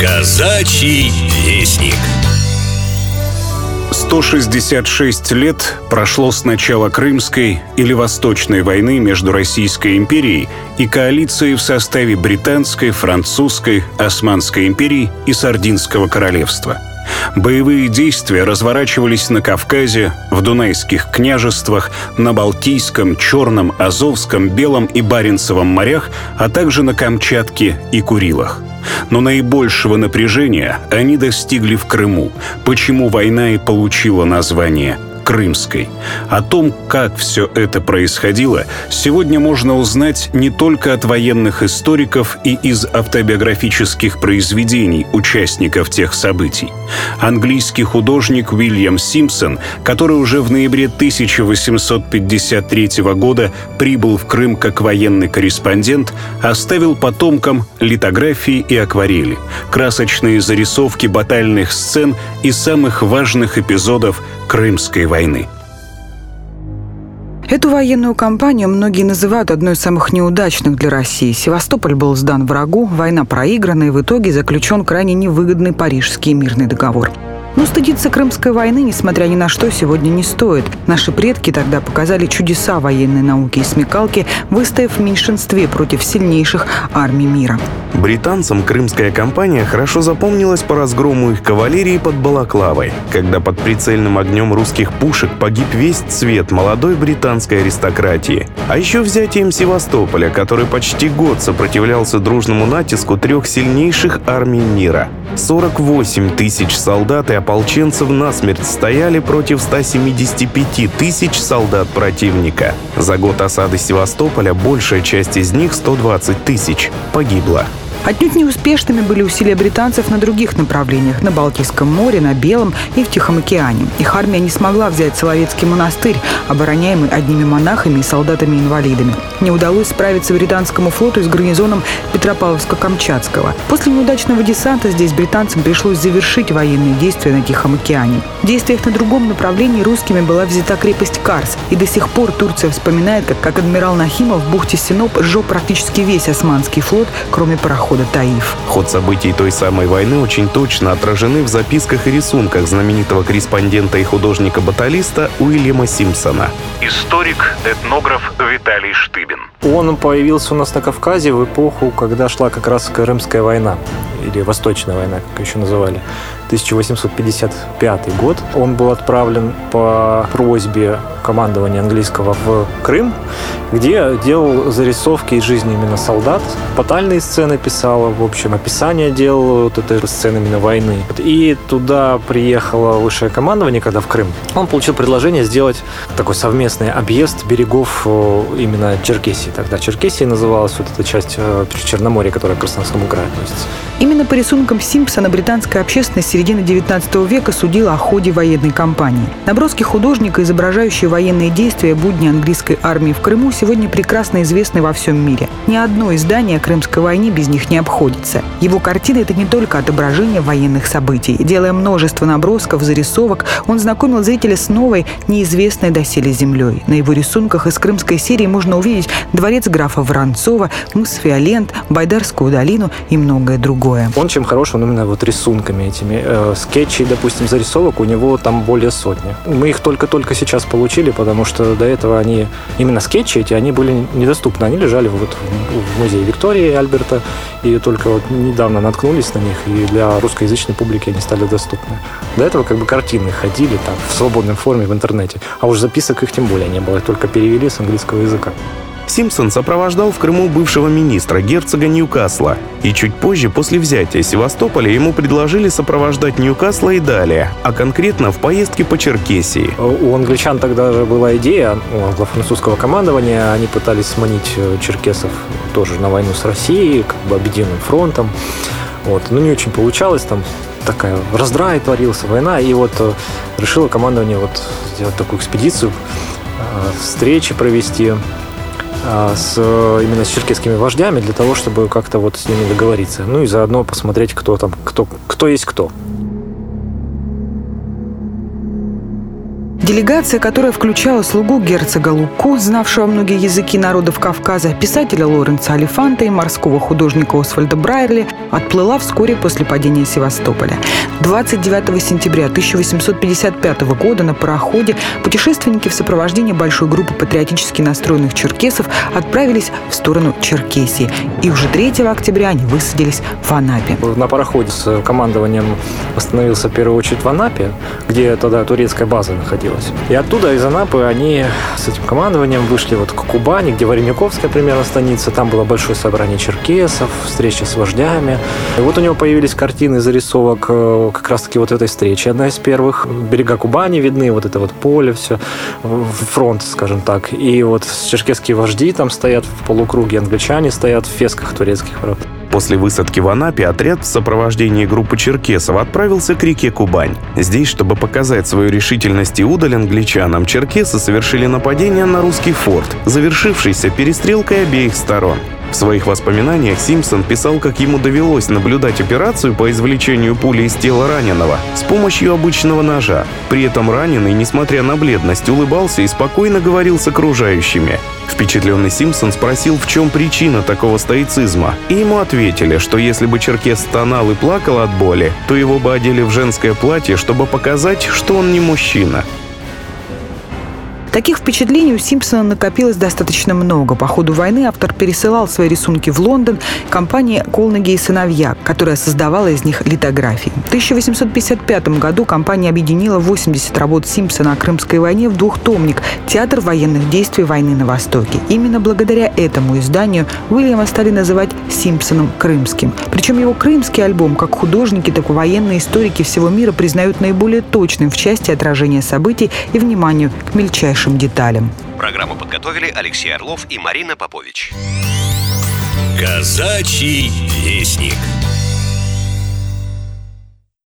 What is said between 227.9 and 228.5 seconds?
у него